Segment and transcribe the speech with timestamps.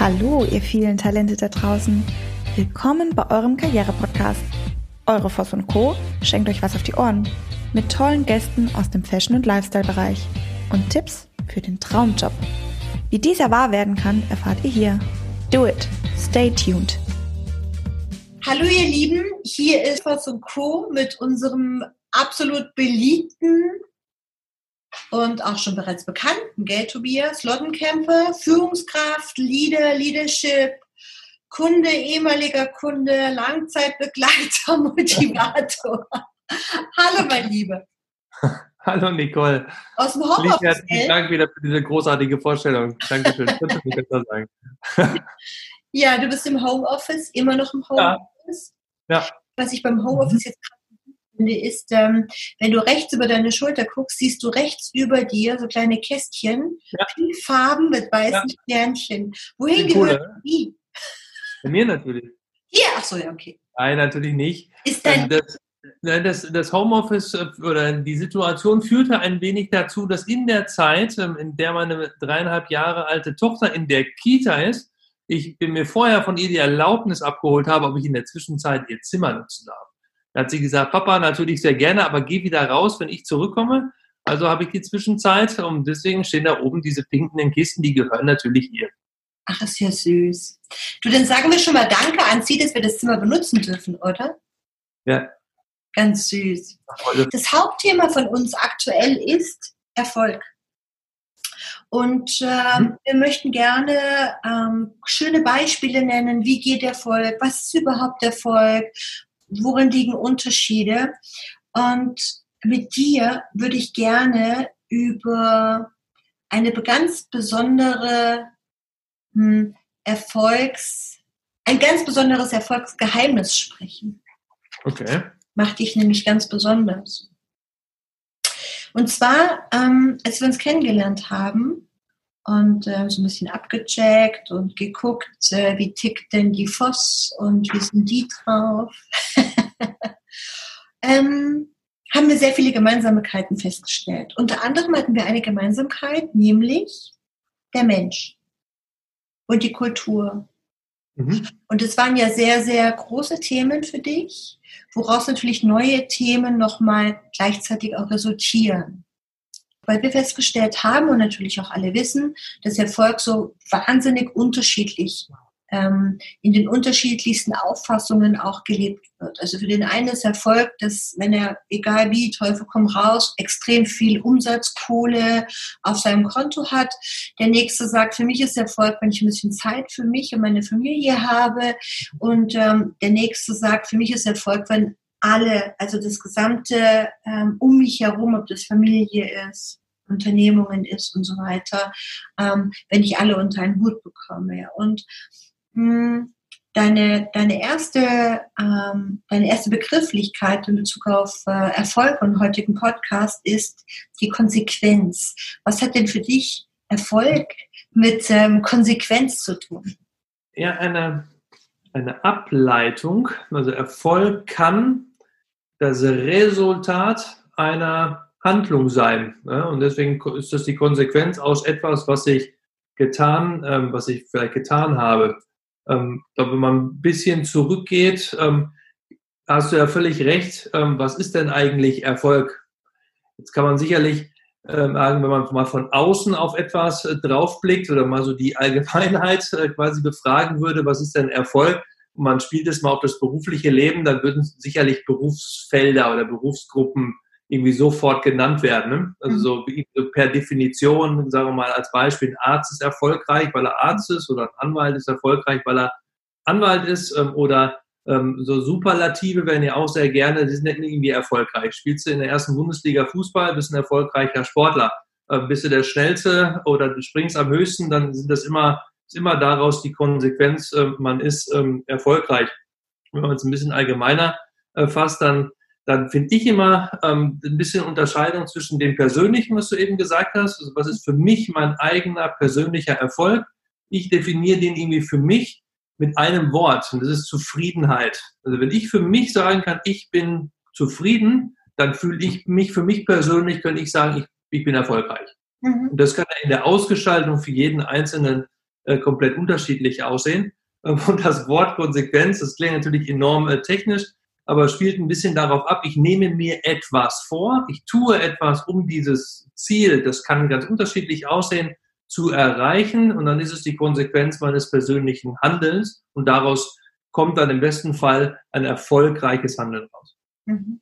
[0.00, 2.02] Hallo, ihr vielen Talente da draußen.
[2.56, 4.40] Willkommen bei eurem Karriere-Podcast.
[5.04, 5.94] Eure Voss und Co.
[6.22, 7.28] schenkt euch was auf die Ohren.
[7.74, 10.26] Mit tollen Gästen aus dem Fashion- und Lifestyle-Bereich.
[10.72, 12.32] Und Tipps für den Traumjob.
[13.10, 14.98] Wie dieser wahr werden kann, erfahrt ihr hier.
[15.50, 15.86] Do it.
[16.16, 16.98] Stay tuned.
[18.46, 20.88] Hallo ihr Lieben, hier ist Voss und Co.
[20.94, 23.70] mit unserem absolut beliebten
[25.10, 27.44] und auch schon bereits bekannten, gell, Tobias?
[27.44, 30.72] Lottenkämpfer, Führungskraft, Leader, Leadership,
[31.48, 36.06] Kunde, ehemaliger Kunde, Langzeitbegleiter, Motivator.
[36.96, 37.86] Hallo, mein Liebe.
[38.86, 39.66] Hallo, Nicole.
[39.96, 40.82] Aus dem Homeoffice.
[40.88, 42.96] Vielen Dank wieder für diese großartige Vorstellung.
[43.08, 43.46] Dankeschön.
[43.46, 44.48] Könntest du besser sagen?
[45.92, 48.72] ja, du bist im Homeoffice, immer noch im Homeoffice.
[49.08, 49.18] Ja.
[49.18, 49.28] ja.
[49.56, 50.79] Was ich beim Homeoffice jetzt gerade
[51.40, 52.26] finde, ist, ähm,
[52.58, 56.78] wenn du rechts über deine Schulter guckst, siehst du rechts über dir so kleine Kästchen,
[56.90, 57.06] ja.
[57.44, 58.54] Farben mit weißen ja.
[58.62, 59.32] Sternchen.
[59.58, 60.74] Wohin gehört die?
[61.62, 62.30] Bei mir natürlich.
[62.68, 63.58] Hier, ach so, ja, okay.
[63.78, 64.70] Nein, natürlich nicht.
[64.84, 65.58] Ist dein das,
[66.02, 71.18] das, das Homeoffice äh, oder die Situation führte ein wenig dazu, dass in der Zeit,
[71.18, 74.90] ähm, in der meine dreieinhalb Jahre alte Tochter in der Kita ist,
[75.26, 79.00] ich mir vorher von ihr die Erlaubnis abgeholt habe, ob ich in der Zwischenzeit ihr
[79.00, 79.89] Zimmer nutzen darf.
[80.40, 83.92] Da hat sie gesagt, Papa, natürlich sehr gerne, aber geh wieder raus, wenn ich zurückkomme.
[84.24, 88.24] Also habe ich die Zwischenzeit und deswegen stehen da oben diese pinken Kisten, die gehören
[88.24, 88.88] natürlich ihr.
[89.44, 90.60] Ach, das ist ja süß.
[91.02, 93.96] Du, dann sagen wir schon mal Danke an Sie, dass wir das Zimmer benutzen dürfen,
[93.96, 94.38] oder?
[95.04, 95.28] Ja.
[95.94, 96.78] Ganz süß.
[97.30, 100.42] Das Hauptthema von uns aktuell ist Erfolg.
[101.90, 102.96] Und äh, mhm.
[103.04, 106.44] wir möchten gerne ähm, schöne Beispiele nennen.
[106.44, 107.36] Wie geht Erfolg?
[107.40, 108.86] Was ist überhaupt Erfolg?
[109.50, 111.12] Worin liegen Unterschiede?
[111.72, 112.20] Und
[112.64, 115.92] mit dir würde ich gerne über
[116.48, 118.48] eine ganz besondere
[119.34, 121.18] hm, Erfolgs,
[121.64, 124.22] ein ganz besonderes Erfolgsgeheimnis sprechen.
[124.84, 125.22] Okay.
[125.54, 127.30] Macht dich nämlich ganz besonders.
[128.92, 131.88] Und zwar, ähm, als wir uns kennengelernt haben,
[132.50, 137.72] und äh, so ein bisschen abgecheckt und geguckt, äh, wie tickt denn die Voss und
[137.72, 138.94] wie sind die drauf.
[141.02, 141.68] ähm,
[142.12, 144.34] haben wir sehr viele Gemeinsamkeiten festgestellt.
[144.36, 147.12] Unter anderem hatten wir eine Gemeinsamkeit, nämlich
[147.72, 148.36] der Mensch
[149.46, 150.48] und die Kultur.
[151.14, 151.46] Mhm.
[151.68, 154.58] Und es waren ja sehr, sehr große Themen für dich,
[154.92, 159.04] woraus natürlich neue Themen nochmal gleichzeitig auch resultieren
[159.86, 165.28] weil wir festgestellt haben und natürlich auch alle wissen, dass Erfolg so wahnsinnig unterschiedlich
[165.70, 169.40] ähm, in den unterschiedlichsten Auffassungen auch gelebt wird.
[169.40, 173.86] Also für den einen ist Erfolg, dass wenn er, egal wie, Teufel komm raus, extrem
[173.86, 175.46] viel Umsatzkohle
[175.82, 176.92] auf seinem Konto hat.
[177.38, 180.40] Der nächste sagt, für mich ist Erfolg, wenn ich ein bisschen Zeit für mich und
[180.40, 181.76] meine Familie habe.
[182.18, 187.56] Und ähm, der nächste sagt, für mich ist Erfolg, wenn alle, also das gesamte ähm,
[187.58, 191.92] um mich herum, ob das Familie ist, Unternehmungen ist und so weiter,
[192.38, 194.68] ähm, wenn ich alle unter einen Hut bekomme.
[194.74, 195.04] Und
[195.72, 196.34] mh, hm,
[196.72, 203.40] deine, deine, erste, ähm, deine erste Begrifflichkeit in Bezug auf äh, Erfolg und heutigen Podcast
[203.44, 203.84] ist
[204.20, 205.34] die Konsequenz.
[205.64, 207.48] Was hat denn für dich Erfolg
[207.92, 209.96] mit ähm, Konsequenz zu tun?
[210.54, 211.28] Ja, eine,
[211.92, 213.30] eine Ableitung.
[213.50, 215.09] Also Erfolg kann
[215.80, 219.34] das Resultat einer Handlung sein.
[219.42, 219.66] Ne?
[219.66, 222.54] Und deswegen ist das die Konsequenz aus etwas, was ich
[222.96, 225.38] getan, ähm, was ich vielleicht getan habe.
[225.88, 228.72] Ähm, ich glaube, wenn man ein bisschen zurückgeht, ähm,
[229.48, 230.70] hast du ja völlig recht.
[230.72, 232.68] Was ist denn eigentlich Erfolg?
[233.36, 234.30] Jetzt kann man sicherlich
[234.64, 239.50] sagen, wenn man mal von außen auf etwas äh, draufblickt oder mal so die Allgemeinheit
[239.54, 241.82] äh, quasi befragen würde, was ist denn Erfolg?
[242.14, 247.14] Man spielt es mal auf das berufliche Leben, dann würden sicherlich Berufsfelder oder Berufsgruppen
[247.48, 248.90] irgendwie sofort genannt werden.
[248.90, 249.14] Ne?
[249.20, 249.84] Also mhm.
[249.94, 254.10] so, per Definition, sagen wir mal als Beispiel, ein Arzt ist erfolgreich, weil er Arzt
[254.10, 255.92] ist oder ein Anwalt ist erfolgreich, weil er
[256.44, 261.10] Anwalt ist ähm, oder ähm, so Superlative werden ja auch sehr gerne, die sind irgendwie
[261.10, 261.74] erfolgreich.
[261.74, 264.92] Spielst du in der ersten Bundesliga Fußball, bist ein erfolgreicher Sportler.
[265.30, 269.18] Ähm, bist du der Schnellste oder du springst am höchsten, dann sind das immer, ist
[269.18, 272.48] immer daraus die Konsequenz, äh, man ist ähm, erfolgreich.
[273.12, 274.38] Wenn man es ein bisschen allgemeiner
[274.74, 275.50] äh, fasst, dann
[275.86, 280.34] dann finde ich immer ähm, ein bisschen Unterscheidung zwischen dem Persönlichen, was du eben gesagt
[280.34, 280.60] hast.
[280.60, 283.44] Also was ist für mich mein eigener persönlicher Erfolg?
[283.88, 285.62] Ich definiere den irgendwie für mich
[285.98, 288.22] mit einem Wort und das ist Zufriedenheit.
[288.44, 292.84] Also wenn ich für mich sagen kann, ich bin zufrieden, dann fühle ich mich für
[292.84, 295.28] mich persönlich, könnte ich sagen, ich, ich bin erfolgreich.
[295.60, 295.88] Mhm.
[295.90, 298.46] Und das kann in der Ausgestaltung für jeden Einzelnen
[298.84, 300.52] äh, komplett unterschiedlich aussehen.
[300.82, 304.04] Und das Wort Konsequenz, das klingt natürlich enorm äh, technisch,
[304.46, 308.86] aber spielt ein bisschen darauf ab, ich nehme mir etwas vor, ich tue etwas, um
[308.86, 311.74] dieses Ziel, das kann ganz unterschiedlich aussehen,
[312.08, 316.76] zu erreichen und dann ist es die Konsequenz meines persönlichen Handelns und daraus
[317.12, 320.16] kommt dann im besten Fall ein erfolgreiches Handeln raus.
[320.46, 320.80] Mhm.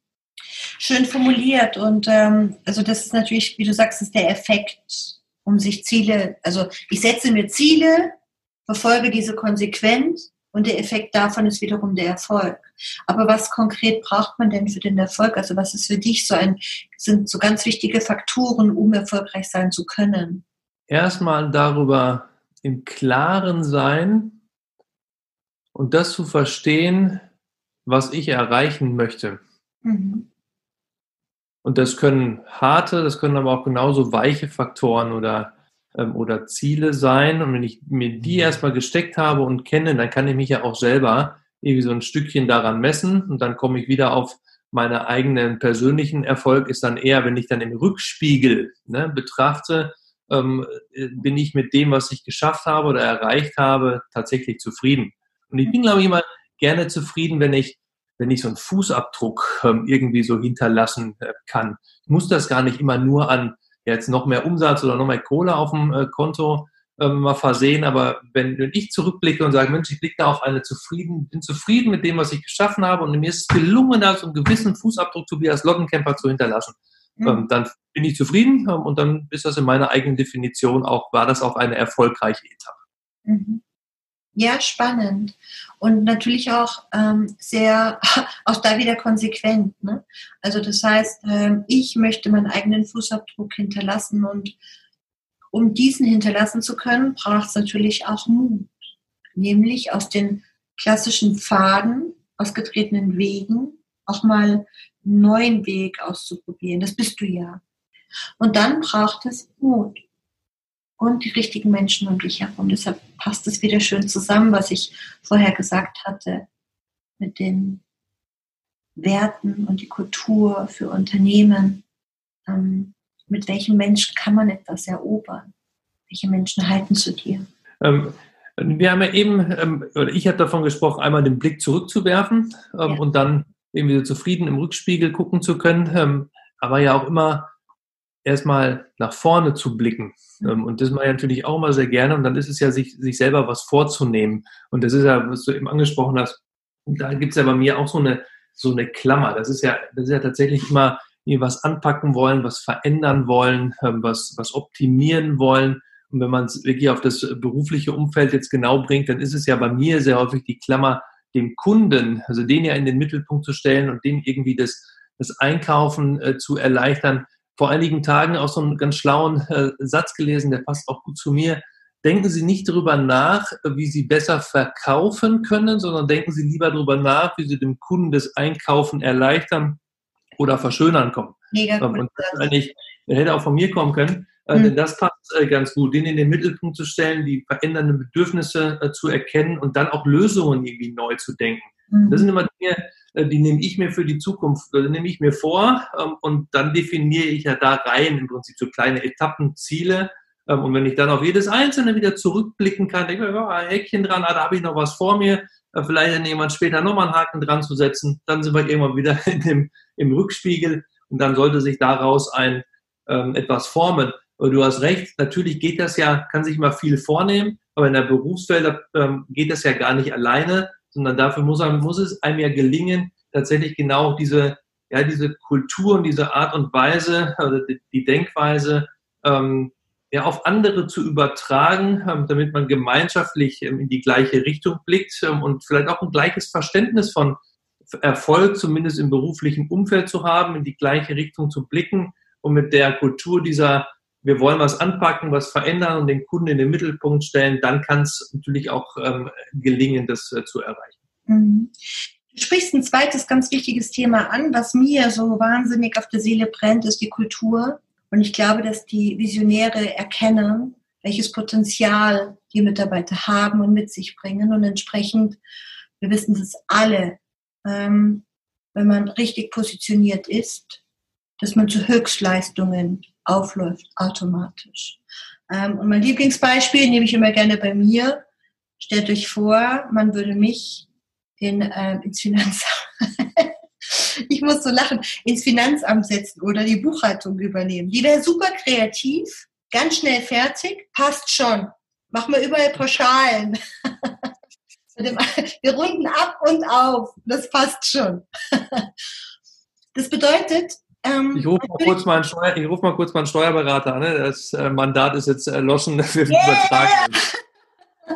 [0.79, 5.18] Schön formuliert und ähm, also das ist natürlich, wie du sagst, ist der Effekt,
[5.49, 8.13] um sich Ziele, also ich setze mir Ziele,
[8.67, 10.21] verfolge diese konsequent
[10.53, 12.59] und der Effekt davon ist wiederum der Erfolg.
[13.07, 15.39] Aber was konkret braucht man denn für den Erfolg?
[15.39, 16.59] Also was ist für dich so ein,
[16.99, 20.45] sind so ganz wichtige Faktoren, um erfolgreich sein zu können?
[20.87, 22.29] Erstmal darüber
[22.63, 24.43] im Klaren sein
[25.73, 27.23] und das zu verstehen,
[27.87, 29.41] was ich erreichen möchte.
[29.81, 30.31] Mhm.
[31.69, 35.53] Und das können harte, das können aber auch genauso weiche Faktoren oder
[35.99, 37.43] ähm, oder Ziele sein.
[37.43, 38.41] Und wenn ich mir die mhm.
[38.41, 42.01] erstmal gesteckt habe und kenne, dann kann ich mich ja auch selber irgendwie so ein
[42.01, 44.35] Stückchen daran messen und dann komme ich wieder auf
[44.71, 49.93] meine eigenen persönlichen Erfolg ist dann eher, wenn ich dann im Rückspiegel ne, betrachte,
[50.31, 50.65] ähm,
[51.17, 55.13] bin ich mit dem, was ich geschafft habe oder erreicht habe, tatsächlich zufrieden.
[55.51, 56.23] Und ich bin, glaube ich, immer
[56.59, 57.77] gerne zufrieden, wenn ich,
[58.19, 61.77] wenn ich so einen Fußabdruck ähm, irgendwie so hinterlassen äh, kann.
[62.03, 63.55] Ich muss das gar nicht immer nur an
[63.85, 66.69] jetzt noch mehr Umsatz oder noch mehr Kohle auf dem äh, Konto
[66.99, 67.85] äh, mal versehen.
[67.85, 71.43] Aber wenn, wenn ich zurückblicke und sage, Mensch, ich blicke da auf eine zufrieden, bin
[71.43, 74.35] zufrieden mit dem, was ich geschaffen habe und mir ist es gelungen, da so einen
[74.35, 76.75] gewissen Fußabdruck Tobias Lottencamper zu hinterlassen.
[77.17, 77.29] Mhm.
[77.29, 81.13] Ähm, dann bin ich zufrieden ähm, und dann ist das in meiner eigenen Definition auch,
[81.13, 82.79] war das auch eine erfolgreiche Etappe.
[83.25, 83.63] Mhm.
[84.41, 85.37] Ja, spannend.
[85.81, 88.01] Und natürlich auch ähm, sehr,
[88.45, 89.75] auch da wieder konsequent.
[89.83, 90.05] Ne?
[90.43, 94.57] Also das heißt, ähm, ich möchte meinen eigenen Fußabdruck hinterlassen und
[95.51, 98.69] um diesen hinterlassen zu können, braucht es natürlich auch Mut.
[99.35, 100.45] Nämlich aus den
[100.81, 103.73] klassischen Pfaden, ausgetretenen Wegen,
[104.07, 104.65] auch mal
[105.05, 106.79] einen neuen Weg auszuprobieren.
[106.79, 107.61] Das bist du ja.
[108.39, 109.99] Und dann braucht es Mut
[110.99, 112.69] und die richtigen Menschen um dich herum.
[112.69, 114.93] Deshalb passt es wieder schön zusammen, was ich
[115.23, 116.49] vorher gesagt hatte,
[117.19, 117.81] mit den
[118.97, 121.85] Werten und die Kultur für Unternehmen.
[122.47, 122.95] Ähm,
[123.29, 125.55] mit welchen Menschen kann man etwas erobern?
[126.09, 127.47] Welche Menschen halten zu dir?
[127.81, 128.13] Ähm,
[128.57, 132.81] wir haben ja eben, ähm, oder ich habe davon gesprochen, einmal den Blick zurückzuwerfen ähm,
[132.81, 132.99] ja.
[132.99, 137.51] und dann irgendwie so zufrieden im Rückspiegel gucken zu können, ähm, aber ja auch immer
[138.29, 140.15] erstmal nach vorne zu blicken.
[140.41, 140.65] Mhm.
[140.65, 142.15] Und das mache ich natürlich auch immer sehr gerne.
[142.15, 144.45] Und dann ist es ja, sich, sich selber was vorzunehmen.
[144.71, 146.43] Und das ist ja, was du eben angesprochen hast,
[146.87, 148.23] da gibt es ja bei mir auch so eine,
[148.53, 149.35] so eine Klammer.
[149.35, 154.03] Das ist ja, das ist ja tatsächlich immer was anpacken wollen, was verändern wollen, ähm,
[154.03, 155.83] was, was optimieren wollen.
[156.11, 159.45] Und wenn man es wirklich auf das berufliche Umfeld jetzt genau bringt, dann ist es
[159.45, 161.03] ja bei mir sehr häufig die Klammer,
[161.35, 164.83] dem Kunden, also den ja in den Mittelpunkt zu stellen und dem irgendwie das,
[165.19, 167.27] das Einkaufen äh, zu erleichtern,
[167.59, 171.19] vor einigen Tagen auch so einen ganz schlauen äh, Satz gelesen, der passt auch gut
[171.19, 171.61] zu mir.
[172.05, 176.97] Denken Sie nicht darüber nach, wie Sie besser verkaufen können, sondern denken Sie lieber darüber
[176.97, 179.81] nach, wie Sie dem Kunden das Einkaufen erleichtern
[180.39, 181.35] oder verschönern können.
[181.51, 181.99] Mega cool.
[181.99, 182.75] Und das eigentlich,
[183.09, 184.63] hätte auch von mir kommen können, äh, mhm.
[184.63, 188.79] denn das passt äh, ganz gut, den in den Mittelpunkt zu stellen, die verändernden Bedürfnisse
[188.81, 191.63] äh, zu erkennen und dann auch Lösungen irgendwie neu zu denken.
[191.89, 192.11] Mhm.
[192.11, 192.77] Das sind immer Dinge,
[193.27, 196.73] die nehme ich mir für die Zukunft, äh, nehme ich mir vor ähm, und dann
[196.73, 200.11] definiere ich ja da rein im Prinzip so kleine Etappenziele.
[200.49, 203.69] Ähm, und wenn ich dann auf jedes einzelne wieder zurückblicken kann, denke ich, ja, ein
[203.69, 206.81] Häkchen dran, ah, da habe ich noch was vor mir, äh, vielleicht dann jemand später
[206.81, 210.85] nochmal einen Haken dran zu setzen, dann sind wir irgendwann wieder in dem, im Rückspiegel
[211.09, 212.63] und dann sollte sich daraus ein
[213.09, 214.13] ähm, etwas formen.
[214.37, 217.95] Und du hast recht, natürlich geht das ja, kann sich mal viel vornehmen, aber in
[217.95, 222.21] der Berufswelt ähm, geht das ja gar nicht alleine, sondern dafür muss, einem, muss es
[222.25, 224.59] einem ja gelingen, tatsächlich genau diese,
[224.91, 227.61] ja, diese Kultur und diese Art und Weise, also
[227.93, 228.89] die, Denkweise,
[229.25, 229.71] ähm,
[230.11, 235.23] ja, auf andere zu übertragen, ähm, damit man gemeinschaftlich ähm, in die gleiche Richtung blickt
[235.23, 237.37] ähm, und vielleicht auch ein gleiches Verständnis von
[238.03, 242.73] Erfolg, zumindest im beruflichen Umfeld zu haben, in die gleiche Richtung zu blicken und mit
[242.73, 243.87] der Kultur dieser
[244.29, 248.03] wir wollen was anpacken, was verändern und den Kunden in den Mittelpunkt stellen, dann kann
[248.03, 251.01] es natürlich auch ähm, gelingen, das äh, zu erreichen.
[251.25, 251.73] Mhm.
[252.35, 256.47] Du sprichst ein zweites ganz wichtiges Thema an, was mir so wahnsinnig auf der Seele
[256.47, 257.81] brennt, ist die Kultur.
[258.11, 264.15] Und ich glaube, dass die Visionäre erkennen, welches Potenzial die Mitarbeiter haben und mit sich
[264.15, 264.53] bringen.
[264.53, 265.39] Und entsprechend,
[266.01, 267.19] wir wissen es alle,
[267.67, 268.27] ähm,
[268.75, 270.85] wenn man richtig positioniert ist,
[271.41, 274.99] dass man zu Höchstleistungen aufläuft automatisch.
[275.51, 278.25] Ähm, und mein Lieblingsbeispiel nehme ich immer gerne bei mir.
[278.79, 280.89] Stellt euch vor, man würde mich
[281.39, 282.89] in, äh, ins Finanzamt,
[284.29, 287.91] ich muss so lachen, ins Finanzamt setzen oder die Buchhaltung übernehmen.
[287.91, 291.69] Die wäre super kreativ, ganz schnell fertig, passt schon.
[292.11, 293.59] Machen wir überall Pauschalen.
[295.63, 297.15] Wir runden ab und auf.
[297.25, 298.27] Das passt schon.
[299.95, 300.75] Das bedeutet,
[301.11, 303.95] ähm, ich rufe mal, kurz mal einen Steuer, ich ruf mal kurz mal einen Steuerberater
[303.95, 304.01] an.
[304.01, 304.19] Ne?
[304.19, 306.55] Das äh, Mandat ist jetzt erloschen für den yeah!
[306.55, 306.89] Vertrag.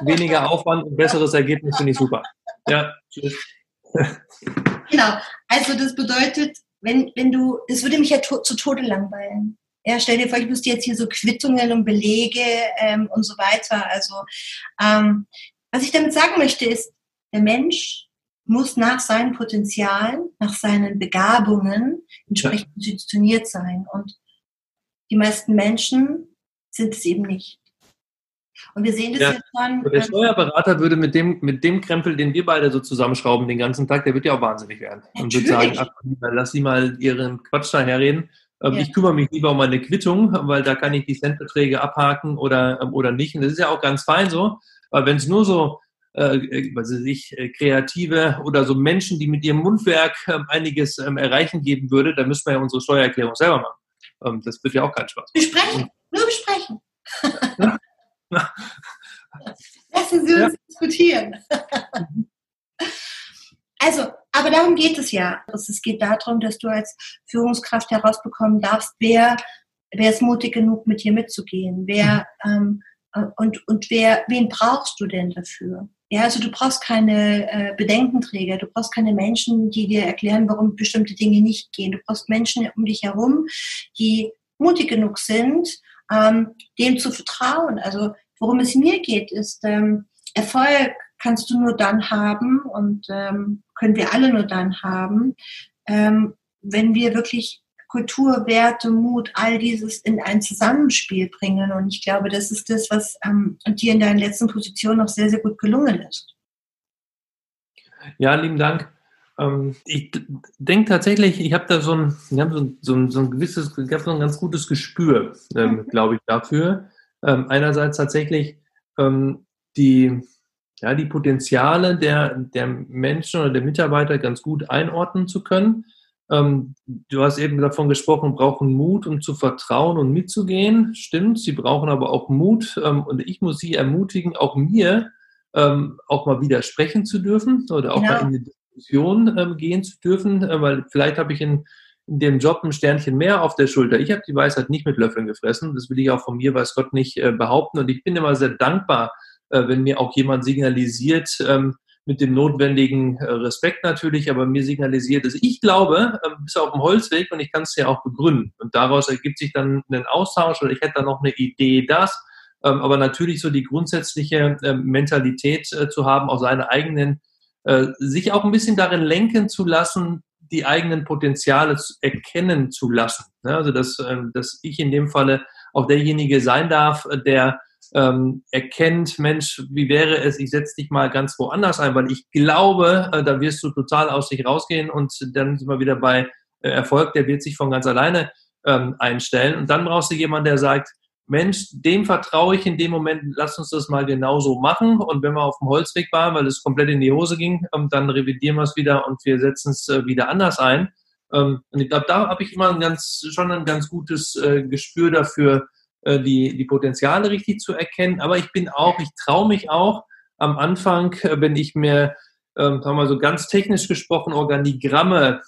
[0.03, 2.23] Weniger Aufwand und besseres Ergebnis finde ich super.
[2.69, 3.37] Ja, tschüss.
[4.91, 5.17] Genau.
[5.49, 9.57] Also das bedeutet, wenn, wenn du, das würde mich ja to zu Tode langweilen.
[9.85, 12.45] Ja, stell dir vor, ich müsste jetzt hier so Quittungen und Belege
[12.77, 13.89] ähm, und so weiter.
[13.91, 14.15] Also
[14.81, 15.27] ähm,
[15.73, 16.93] was ich damit sagen möchte ist,
[17.33, 18.07] der Mensch
[18.45, 22.93] muss nach seinen Potenzialen, nach seinen Begabungen entsprechend ja.
[22.93, 23.87] positioniert sein.
[23.93, 24.19] Und
[25.11, 26.37] die meisten Menschen
[26.71, 27.61] sind es eben nicht.
[28.75, 29.91] Und wir sehen das ja, jetzt schon.
[29.91, 33.87] Der Steuerberater würde mit dem, mit dem Krempel, den wir beide so zusammenschrauben den ganzen
[33.87, 35.03] Tag, der wird ja auch wahnsinnig werden.
[35.15, 35.23] Natürlich.
[35.23, 38.31] Und würde sagen, ach, lass sie mal ihren Quatsch da herreden.
[38.63, 38.81] Ähm, ja.
[38.81, 42.81] Ich kümmere mich lieber um meine Quittung, weil da kann ich die Centbeträge abhaken oder,
[42.81, 43.35] ähm, oder nicht.
[43.35, 44.59] Und das ist ja auch ganz fein so.
[44.91, 45.81] Aber wenn es nur so
[46.15, 50.39] äh, äh was weiß ich, äh, Kreative oder so Menschen, die mit ihrem Mundwerk äh,
[50.49, 53.83] einiges ähm, erreichen geben würde, dann müssen wir ja unsere Steuererklärung selber machen.
[54.25, 55.53] Ähm, das wird ja auch keinen Spaß machen.
[55.53, 56.81] Besprechen, nur besprechen.
[59.93, 60.59] Lassen Sie uns ja.
[60.69, 61.35] diskutieren.
[63.79, 65.43] also, aber darum geht es ja.
[65.47, 69.37] Also, es geht darum, dass du als Führungskraft herausbekommen darfst, wer,
[69.93, 72.92] wer ist mutig genug, mit dir mitzugehen, wer ähm, äh,
[73.37, 75.89] und, und wer, wen brauchst du denn dafür?
[76.11, 80.77] Ja, also du brauchst keine äh, Bedenkenträger, du brauchst keine Menschen, die dir erklären, warum
[80.77, 81.93] bestimmte Dinge nicht gehen.
[81.93, 83.47] Du brauchst Menschen um dich herum,
[83.99, 85.69] die mutig genug sind,
[86.11, 87.79] ähm, dem zu vertrauen.
[87.79, 93.63] Also worum es mir geht, ist ähm, Erfolg kannst du nur dann haben und ähm,
[93.75, 95.37] können wir alle nur dann haben,
[95.87, 101.71] ähm, wenn wir wirklich Kultur, Werte, Mut, all dieses in ein Zusammenspiel bringen.
[101.73, 105.29] Und ich glaube, das ist das, was ähm, dir in deiner letzten Position noch sehr,
[105.29, 106.35] sehr gut gelungen ist.
[108.17, 108.91] Ja, lieben Dank.
[109.39, 110.11] Ähm, ich
[110.59, 114.03] denke tatsächlich, ich habe da so ein, ich so, so, so ein gewisses, ich habe
[114.03, 115.89] so ein ganz gutes Gespür, ähm, mhm.
[115.89, 116.89] glaube ich, dafür.
[117.23, 118.57] Ähm, einerseits tatsächlich
[118.99, 119.45] ähm,
[119.77, 120.19] die,
[120.81, 125.85] ja, die Potenziale der, der Menschen oder der Mitarbeiter ganz gut einordnen zu können
[126.33, 130.95] ähm, du hast eben davon gesprochen, brauchen Mut, um zu vertrauen und mitzugehen.
[130.95, 135.11] Stimmt, sie brauchen aber auch Mut ähm, und ich muss sie ermutigen, auch mir
[135.55, 138.13] ähm, auch mal widersprechen zu dürfen oder auch genau.
[138.15, 141.65] mal in die Diskussion ähm, gehen zu dürfen, äh, weil vielleicht habe ich in,
[142.07, 144.01] in dem Job ein Sternchen mehr auf der Schulter.
[144.01, 145.75] Ich habe die Weisheit nicht mit Löffeln gefressen.
[145.75, 147.79] Das will ich auch von mir, weiß Gott, nicht äh, behaupten.
[147.79, 149.13] Und ich bin immer sehr dankbar,
[149.51, 154.65] äh, wenn mir auch jemand signalisiert, ähm, mit dem notwendigen äh, Respekt natürlich, aber mir
[154.65, 155.39] signalisiert es.
[155.41, 158.53] Ich glaube, ähm, bis auf dem Holzweg und ich kann es ja auch begründen.
[158.59, 162.21] Und daraus ergibt sich dann ein Austausch oder ich hätte da noch eine Idee, das.
[162.65, 167.21] Ähm, aber natürlich so die grundsätzliche ähm, Mentalität äh, zu haben, auch seine eigenen,
[167.65, 173.25] äh, sich auch ein bisschen darin lenken zu lassen, die eigenen Potenziale erkennen zu lassen.
[173.43, 173.97] Also dass,
[174.35, 177.59] dass ich in dem Falle auch derjenige sein darf, der
[177.95, 182.31] ähm, erkennt, Mensch, wie wäre es, ich setze dich mal ganz woanders ein, weil ich
[182.31, 186.29] glaube, äh, da wirst du total aus sich rausgehen und dann sind wir wieder bei
[186.61, 188.31] äh, Erfolg, der wird sich von ganz alleine
[188.67, 189.57] ähm, einstellen.
[189.59, 190.91] Und dann brauchst du jemanden, der sagt,
[191.27, 194.99] Mensch, dem vertraue ich in dem Moment, lass uns das mal genauso machen.
[194.99, 197.89] Und wenn wir auf dem Holzweg waren, weil es komplett in die Hose ging, ähm,
[197.91, 200.89] dann revidieren wir es wieder und wir setzen es äh, wieder anders ein.
[201.33, 204.63] Ähm, und ich glaube, da habe ich immer ein ganz, schon ein ganz gutes äh,
[204.63, 205.69] Gespür dafür,
[206.05, 208.21] die, die Potenziale richtig zu erkennen.
[208.21, 210.05] Aber ich bin auch, ich traue mich auch
[210.43, 212.17] am Anfang, äh, wenn ich mir,
[212.59, 215.41] ähm, sagen wir mal so ganz technisch gesprochen, Organigramme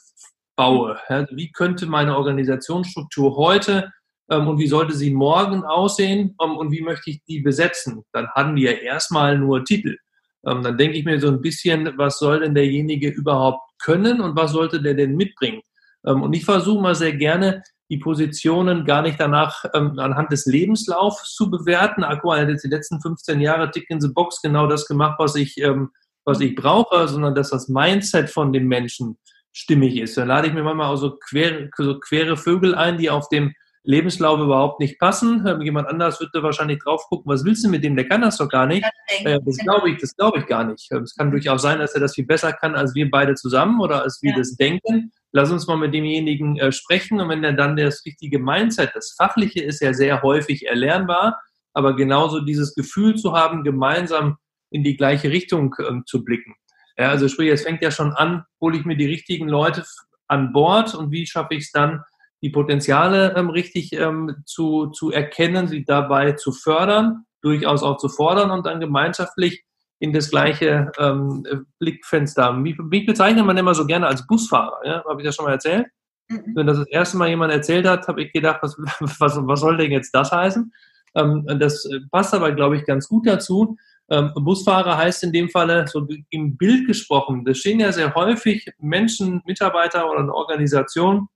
[0.57, 0.97] baue.
[1.09, 3.93] Ja, wie könnte meine Organisationsstruktur heute
[4.31, 8.05] ähm, und wie sollte sie morgen aussehen ähm, und wie möchte ich die besetzen?
[8.13, 9.99] Dann haben wir erstmal nur Titel.
[10.47, 14.53] Dann denke ich mir so ein bisschen, was soll denn derjenige überhaupt können und was
[14.53, 15.63] sollte der denn mitbringen?
[16.03, 21.35] Und ich versuche mal sehr gerne, die Positionen gar nicht danach ähm, anhand des Lebenslaufs
[21.35, 22.03] zu bewerten.
[22.03, 25.37] Akku hat jetzt die letzten 15 Jahre tick in the box genau das gemacht, was
[25.37, 25.91] ich, ähm,
[26.25, 29.19] was ich brauche, sondern dass das Mindset von dem Menschen
[29.53, 30.17] stimmig ist.
[30.17, 33.55] Da lade ich mir manchmal auch so quere, so quere Vögel ein, die auf dem
[33.85, 35.47] Lebenslauf überhaupt nicht passen.
[35.63, 37.97] Jemand anders wird da wahrscheinlich drauf gucken, was willst du mit dem?
[37.97, 38.85] Der kann das doch gar nicht.
[39.25, 40.91] Äh, das glaube ich, das glaube ich gar nicht.
[40.91, 44.03] Es kann durchaus sein, dass er das viel besser kann als wir beide zusammen oder
[44.03, 44.39] als wir ja.
[44.39, 48.39] das denken lass uns mal mit demjenigen äh, sprechen und wenn er dann das richtige
[48.39, 54.39] Mindset, das Fachliche ist ja sehr häufig erlernbar, aber genauso dieses Gefühl zu haben, gemeinsam
[54.71, 56.55] in die gleiche Richtung ähm, zu blicken.
[56.97, 59.85] Ja, also sprich, es fängt ja schon an, hole ich mir die richtigen Leute
[60.29, 62.01] an Bord und wie schaffe ich es dann,
[62.45, 68.11] die Potenziale ähm, richtig ähm, zu, zu erkennen, sie dabei zu fördern, durchaus auch zu
[68.11, 69.65] fordern und dann gemeinschaftlich
[69.99, 71.47] in das gleiche ähm,
[71.79, 72.63] Blickfenster.
[72.63, 74.79] Wie, wie bezeichnet man immer so gerne als Busfahrer?
[74.85, 75.05] Ja?
[75.09, 75.87] Habe ich das schon mal erzählt?
[76.29, 76.53] Mhm.
[76.55, 78.77] Wenn das das erste Mal jemand erzählt hat, habe ich gedacht, was,
[79.19, 80.71] was, was soll denn jetzt das heißen?
[81.15, 83.79] Ähm, das passt aber, glaube ich, ganz gut dazu.
[84.11, 88.71] Ähm, Busfahrer heißt in dem Falle, so im Bild gesprochen, da stehen ja sehr häufig
[88.79, 91.29] Menschen, Mitarbeiter oder eine Organisation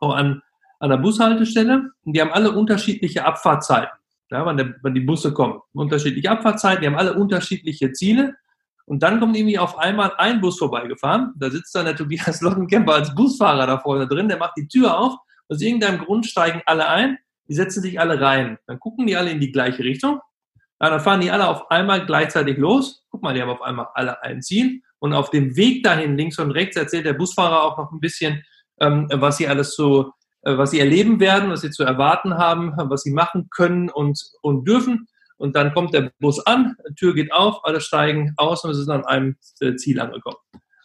[0.00, 0.42] an,
[0.78, 3.98] an der Bushaltestelle und die haben alle unterschiedliche Abfahrtzeiten,
[4.30, 5.60] ja, wann, der, wann die Busse kommen.
[5.72, 8.34] Unterschiedliche Abfahrtzeiten, die haben alle unterschiedliche Ziele.
[8.84, 11.32] Und dann kommt irgendwie auf einmal ein Bus vorbeigefahren.
[11.36, 14.98] Da sitzt dann der Tobias Lottenkemper als Busfahrer da vorne drin, der macht die Tür
[14.98, 15.16] auf.
[15.48, 17.18] Aus irgendeinem Grund steigen alle ein,
[17.48, 18.58] die setzen sich alle rein.
[18.66, 20.20] Dann gucken die alle in die gleiche Richtung
[20.80, 23.04] ja, dann fahren die alle auf einmal gleichzeitig los.
[23.10, 24.82] Guck mal, die haben auf einmal alle ein Ziel.
[24.98, 28.44] Und auf dem Weg dahin, links und rechts, erzählt der Busfahrer auch noch ein bisschen,
[28.80, 30.12] ähm, was sie alles so,
[30.52, 34.66] was sie erleben werden, was sie zu erwarten haben, was sie machen können und, und
[34.66, 35.08] dürfen.
[35.38, 38.88] Und dann kommt der Bus an, Tür geht auf, alle steigen aus und es ist
[38.88, 40.38] an einem äh, Ziel angekommen.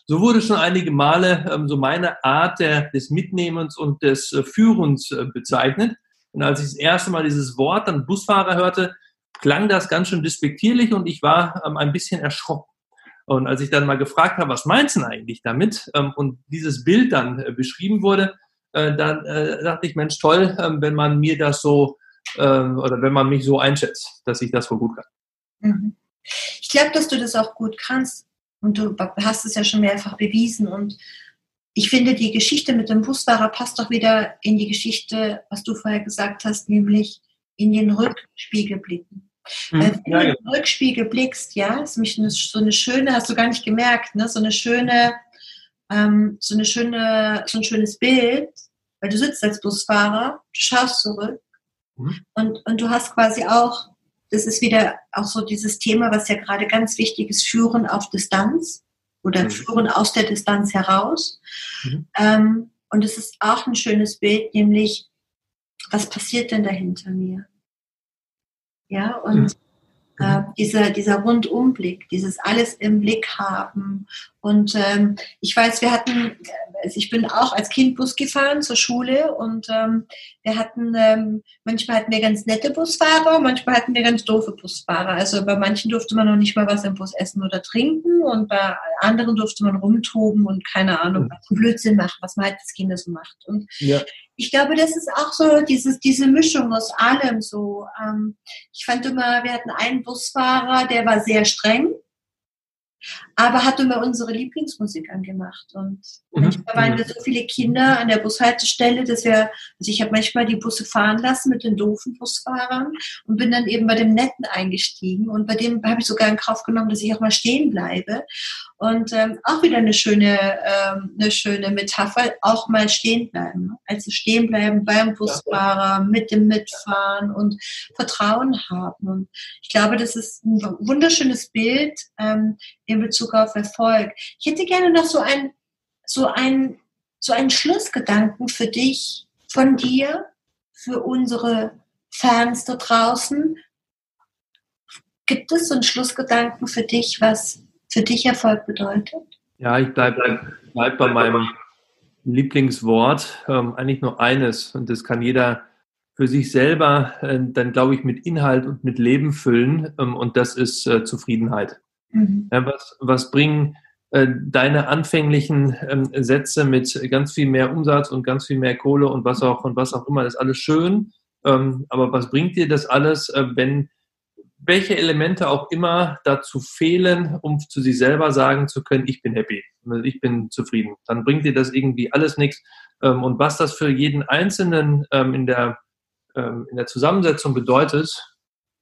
[0.07, 4.43] So wurde schon einige Male ähm, so meine Art der, des Mitnehmens und des äh,
[4.43, 5.95] Führens äh, bezeichnet.
[6.31, 8.93] Und als ich das erste Mal dieses Wort dann Busfahrer hörte,
[9.39, 12.69] klang das ganz schön despektierlich und ich war ähm, ein bisschen erschrocken.
[13.25, 15.89] Und als ich dann mal gefragt habe, was meinst du eigentlich damit?
[15.95, 18.35] Ähm, und dieses Bild dann äh, beschrieben wurde,
[18.73, 21.97] äh, dann äh, dachte ich, Mensch, toll, ähm, wenn man mir das so
[22.37, 25.05] ähm, oder wenn man mich so einschätzt, dass ich das wohl gut kann.
[25.59, 25.95] Mhm.
[26.61, 28.27] Ich glaube, dass du das auch gut kannst
[28.61, 30.97] und du hast es ja schon mehrfach bewiesen und
[31.73, 35.73] ich finde, die Geschichte mit dem Busfahrer passt doch wieder in die Geschichte, was du
[35.73, 37.21] vorher gesagt hast, nämlich
[37.55, 39.29] in den Rückspiegel blicken.
[39.71, 43.35] Weil wenn du in den Rückspiegel blickst, ja, ist nämlich so eine schöne, hast du
[43.35, 45.13] gar nicht gemerkt, ne, so eine schöne,
[45.91, 48.49] ähm, so eine schöne, so ein schönes Bild,
[49.01, 51.41] weil du sitzt als Busfahrer, du schaust zurück
[51.97, 52.25] mhm.
[52.35, 53.89] und, und du hast quasi auch,
[54.29, 58.09] das ist wieder auch so dieses Thema, was ja gerade ganz wichtig ist, Führen auf
[58.09, 58.83] Distanz
[59.23, 59.51] oder mhm.
[59.51, 61.41] Führen aus der Distanz heraus.
[61.83, 62.07] Mhm.
[62.17, 65.07] Ähm, und es ist auch ein schönes Bild, nämlich,
[65.91, 67.47] was passiert denn da hinter mir?
[68.87, 69.55] Ja, und
[70.19, 70.25] mhm.
[70.25, 74.07] äh, dieser, dieser Rundumblick, dieses alles im Blick haben.
[74.41, 76.37] Und ähm, ich weiß, wir hatten,
[76.83, 80.07] also ich bin auch als Kind Bus gefahren zur Schule und ähm,
[80.41, 85.09] wir hatten, ähm, manchmal hatten wir ganz nette Busfahrer, manchmal hatten wir ganz doofe Busfahrer.
[85.09, 88.49] Also bei manchen durfte man noch nicht mal was im Bus essen oder trinken und
[88.49, 92.73] bei anderen durfte man rumtoben und keine Ahnung, was Blödsinn machen, was man halt als
[92.73, 93.37] Kinder so macht.
[93.45, 94.01] Und ja
[94.37, 97.85] ich glaube, das ist auch so dieses, diese Mischung aus allem so.
[98.01, 98.37] Ähm,
[98.73, 101.93] ich fand immer, wir hatten einen Busfahrer, der war sehr streng
[103.35, 105.67] aber hat immer unsere Lieblingsmusik angemacht.
[105.73, 106.43] Und mhm.
[106.43, 110.45] manchmal waren wir so viele Kinder an der Bushaltestelle, dass wir, also ich habe manchmal
[110.45, 112.91] die Busse fahren lassen mit den doofen Busfahrern
[113.25, 115.29] und bin dann eben bei dem Netten eingestiegen.
[115.29, 118.23] Und bei dem habe ich sogar in Kauf genommen, dass ich auch mal stehen bleibe.
[118.77, 123.75] Und ähm, auch wieder eine schöne, ähm, eine schöne Metapher, auch mal stehen bleiben.
[123.85, 127.61] Also stehen bleiben beim Busfahrer, mit dem Mitfahren und
[127.95, 129.07] Vertrauen haben.
[129.07, 129.29] Und
[129.61, 132.57] ich glaube, das ist ein wunderschönes Bild ähm,
[132.91, 134.11] in Bezug auf Erfolg.
[134.39, 135.53] Ich hätte gerne noch so ein,
[136.05, 136.79] so ein,
[137.19, 140.25] so einen Schlussgedanken für dich, von dir,
[140.73, 143.57] für unsere Fans da draußen.
[145.25, 149.21] Gibt es so einen Schlussgedanken für dich, was für dich Erfolg bedeutet?
[149.57, 151.47] Ja, ich bleibe bleib, bleib bei meinem
[152.23, 153.45] Lieblingswort.
[153.47, 155.63] Ähm, eigentlich nur eines und das kann jeder
[156.15, 160.37] für sich selber äh, dann, glaube ich, mit Inhalt und mit Leben füllen ähm, und
[160.37, 161.79] das ist äh, Zufriedenheit.
[162.11, 162.49] Mhm.
[162.51, 163.75] Ja, was, was bringen
[164.11, 169.07] äh, deine anfänglichen ähm, Sätze mit ganz viel mehr Umsatz und ganz viel mehr Kohle
[169.07, 171.13] und was auch und was auch immer, das ist alles schön.
[171.45, 173.89] Ähm, aber was bringt dir das alles, äh, wenn
[174.63, 179.33] welche Elemente auch immer dazu fehlen, um zu sich selber sagen zu können, ich bin
[179.33, 179.63] happy,
[180.03, 180.95] ich bin zufrieden.
[181.07, 182.61] Dann bringt dir das irgendwie alles nichts.
[183.01, 185.79] Ähm, und was das für jeden Einzelnen ähm, in der,
[186.35, 188.11] ähm, in der Zusammensetzung bedeutet,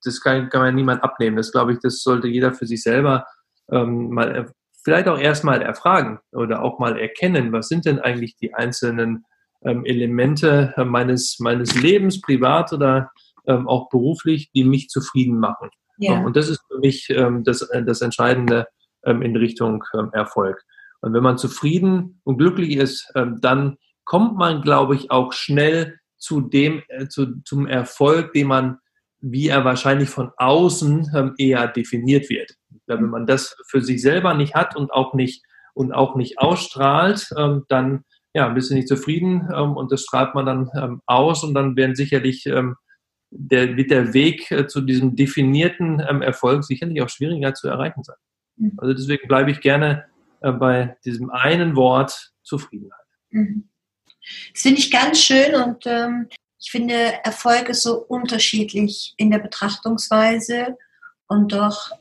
[0.03, 1.37] das kann, kann man niemand abnehmen.
[1.37, 3.25] Das glaube ich, das sollte jeder für sich selber
[3.71, 4.51] ähm, mal
[4.83, 9.25] vielleicht auch erstmal erfragen oder auch mal erkennen, was sind denn eigentlich die einzelnen
[9.63, 13.11] ähm, Elemente meines, meines Lebens, privat oder
[13.45, 15.69] ähm, auch beruflich, die mich zufrieden machen.
[15.97, 16.21] Ja.
[16.21, 18.67] Und das ist für mich ähm, das, äh, das Entscheidende
[19.03, 20.63] ähm, in Richtung ähm, Erfolg.
[21.01, 25.99] Und wenn man zufrieden und glücklich ist, ähm, dann kommt man, glaube ich, auch schnell
[26.17, 28.79] zu dem, äh, zu, zum Erfolg, den man
[29.21, 32.53] wie er wahrscheinlich von außen ähm, eher definiert wird.
[32.87, 37.29] Wenn man das für sich selber nicht hat und auch nicht und auch nicht ausstrahlt,
[37.37, 38.03] ähm, dann
[38.33, 41.95] ja, bist du nicht zufrieden ähm, und das strahlt man dann aus und dann werden
[41.95, 42.47] sicherlich
[43.31, 48.15] der, wird der Weg äh, zu diesem definierten Erfolg sicherlich auch schwieriger zu erreichen sein.
[48.57, 48.73] Mhm.
[48.77, 50.05] Also deswegen bleibe ich gerne
[50.41, 52.99] äh, bei diesem einen Wort Zufriedenheit.
[53.29, 53.69] Mhm.
[54.53, 56.27] Das finde ich ganz schön und ähm,
[56.59, 60.77] ich finde, Erfolg ist so unterschiedlich in der Betrachtungsweise
[61.27, 61.91] und doch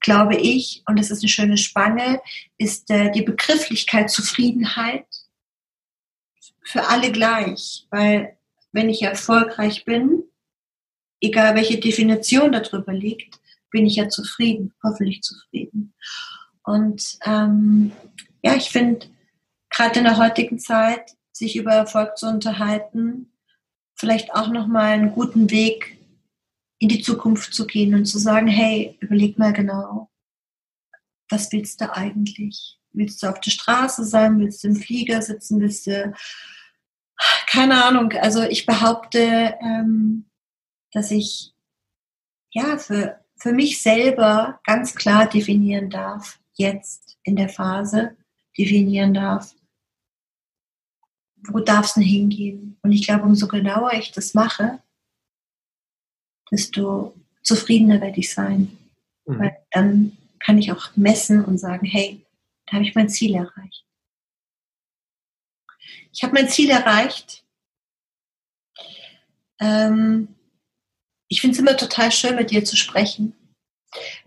[0.00, 2.20] glaube ich, und das ist eine schöne Spanne,
[2.58, 5.06] ist äh, die Begrifflichkeit Zufriedenheit
[6.64, 8.38] für alle gleich, weil
[8.72, 10.22] wenn ich erfolgreich bin,
[11.20, 15.94] egal welche Definition darüber liegt, bin ich ja zufrieden, hoffentlich zufrieden.
[16.62, 17.92] Und ähm,
[18.42, 19.06] ja, ich finde,
[19.70, 23.32] gerade in der heutigen Zeit, sich über Erfolg zu unterhalten,
[23.96, 25.98] vielleicht auch nochmal einen guten Weg
[26.78, 30.10] in die Zukunft zu gehen und zu sagen, hey, überleg mal genau,
[31.28, 32.78] was willst du eigentlich?
[32.92, 34.38] Willst du auf der Straße sein?
[34.38, 35.60] Willst du im Flieger sitzen?
[35.60, 36.14] Willst du,
[37.46, 38.12] keine Ahnung.
[38.12, 40.26] Also ich behaupte, ähm,
[40.92, 41.52] dass ich
[42.50, 48.16] ja für, für mich selber ganz klar definieren darf, jetzt in der Phase
[48.56, 49.54] definieren darf,
[51.48, 52.78] wo darf es denn hingehen?
[52.82, 54.80] Und ich glaube, umso genauer ich das mache,
[56.50, 58.76] desto zufriedener werde ich sein.
[59.26, 59.38] Mhm.
[59.38, 62.24] Weil dann kann ich auch messen und sagen, hey,
[62.66, 63.84] da habe ich mein Ziel erreicht.
[66.12, 67.44] Ich habe mein Ziel erreicht.
[69.60, 70.28] Ähm,
[71.28, 73.34] ich finde es immer total schön, mit dir zu sprechen.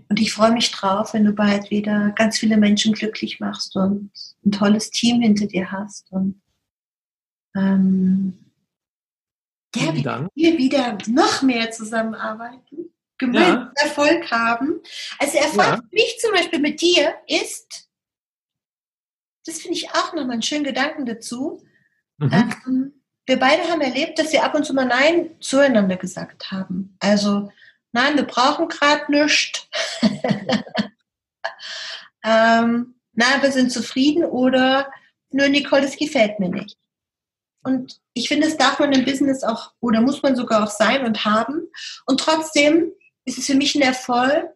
[0.10, 4.12] Und ich freue mich drauf, wenn du bald wieder ganz viele Menschen glücklich machst und
[4.44, 6.42] ein tolles Team hinter dir hast und
[7.60, 8.46] ähm,
[9.76, 13.84] ja, wir wieder noch mehr zusammenarbeiten, gemeinsam ja.
[13.84, 14.82] Erfolg haben.
[15.20, 15.76] Also Erfolg ja.
[15.76, 17.88] für mich zum Beispiel mit dir ist,
[19.46, 21.64] das finde ich auch nochmal einen schönen Gedanken dazu.
[22.18, 22.54] Mhm.
[22.66, 22.94] Ähm,
[23.26, 26.98] wir beide haben erlebt, dass wir ab und zu mal Nein zueinander gesagt haben.
[27.00, 27.52] Also,
[27.92, 29.68] nein, wir brauchen gerade nichts.
[32.24, 34.92] ähm, nein, wir sind zufrieden oder
[35.32, 36.76] nur Nicole, das gefällt mir nicht.
[37.64, 41.06] Und ich finde, das darf man im Business auch oder muss man sogar auch sein
[41.06, 41.68] und haben.
[42.06, 42.92] Und trotzdem
[43.26, 44.50] ist es für mich ein Erfolg,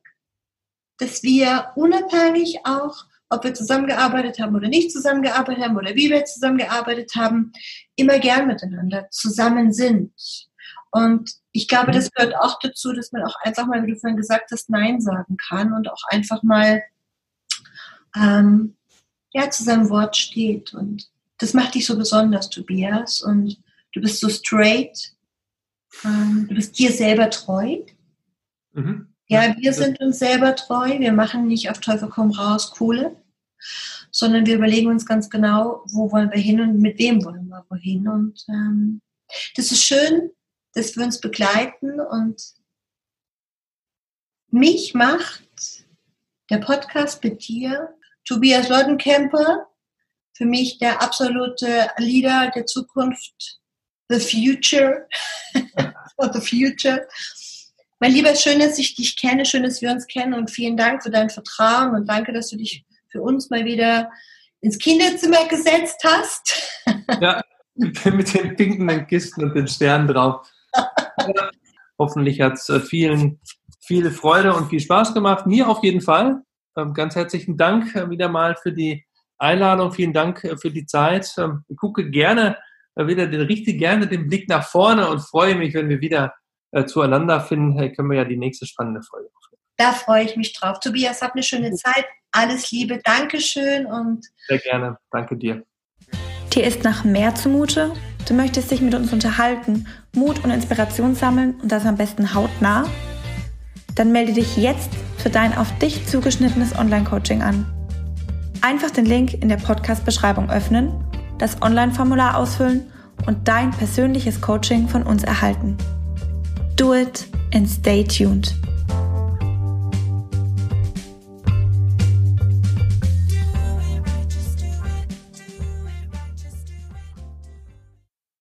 [0.98, 6.24] dass wir unabhängig auch, ob wir zusammengearbeitet haben oder nicht zusammengearbeitet haben oder wie wir
[6.26, 7.52] zusammengearbeitet haben,
[7.96, 10.14] immer gern miteinander zusammen sind.
[10.92, 14.18] Und ich glaube, das gehört auch dazu, dass man auch einfach mal, wie du vorhin
[14.18, 16.84] gesagt hast, Nein sagen kann und auch einfach mal
[18.16, 18.78] ähm,
[19.32, 20.74] ja, zu seinem Wort steht.
[20.76, 21.10] Und
[21.44, 23.22] das macht dich so besonders, Tobias.
[23.22, 25.14] Und du bist so straight.
[26.06, 27.80] Ähm, du bist dir selber treu.
[28.72, 29.10] Mhm.
[29.28, 31.00] Ja, wir sind uns selber treu.
[31.00, 33.18] Wir machen nicht auf Teufel komm raus Kohle,
[34.10, 37.66] sondern wir überlegen uns ganz genau, wo wollen wir hin und mit wem wollen wir
[37.70, 38.08] wohin.
[38.08, 39.02] Und ähm,
[39.58, 40.32] das ist schön,
[40.76, 42.54] dass wir uns begleiten und
[44.50, 45.44] mich macht
[46.50, 49.68] der Podcast mit dir, Tobias Loddenkemper,
[50.34, 53.60] für mich der absolute Leader der Zukunft,
[54.10, 55.08] the future,
[56.16, 57.08] for the future.
[58.00, 61.04] Mein Lieber, schön, dass ich dich kenne, schön, dass wir uns kennen und vielen Dank
[61.04, 64.12] für dein Vertrauen und danke, dass du dich für uns mal wieder
[64.62, 66.70] ins Kinderzimmer gesetzt hast.
[67.22, 67.42] Ja,
[67.76, 70.48] mit den pinkenden Kisten und den Sternen drauf.
[70.76, 71.50] Ja,
[71.98, 73.40] hoffentlich hat es äh, vielen
[73.80, 75.46] viel Freude und viel Spaß gemacht.
[75.46, 76.42] Mir auf jeden Fall.
[76.78, 79.06] Ähm, ganz herzlichen Dank äh, wieder mal für die
[79.38, 79.92] Einladung.
[79.92, 81.34] Vielen Dank äh, für die Zeit.
[81.38, 82.58] Ähm, ich gucke gerne
[82.96, 86.34] äh, wieder den, richtig gerne den Blick nach vorne und freue mich, wenn wir wieder
[86.72, 87.78] äh, zueinander finden.
[87.94, 89.62] Können wir ja die nächste spannende Folge aufnehmen.
[89.78, 90.80] Da freue ich mich drauf.
[90.80, 92.06] Tobias, hab eine schöne Zeit.
[92.32, 93.00] Alles Liebe.
[93.04, 94.26] Dankeschön und.
[94.48, 94.98] Sehr gerne.
[95.12, 95.64] Danke dir.
[96.54, 97.94] Dir ist nach mehr zumute?
[98.28, 102.88] Du möchtest dich mit uns unterhalten, Mut und Inspiration sammeln und das am besten hautnah?
[103.96, 107.83] Dann melde dich jetzt für dein auf dich zugeschnittenes Online-Coaching an.
[108.66, 110.94] Einfach den Link in der Podcast-Beschreibung öffnen,
[111.38, 112.90] das Online-Formular ausfüllen
[113.28, 115.76] und dein persönliches Coaching von uns erhalten.
[116.78, 118.56] Do it and stay tuned.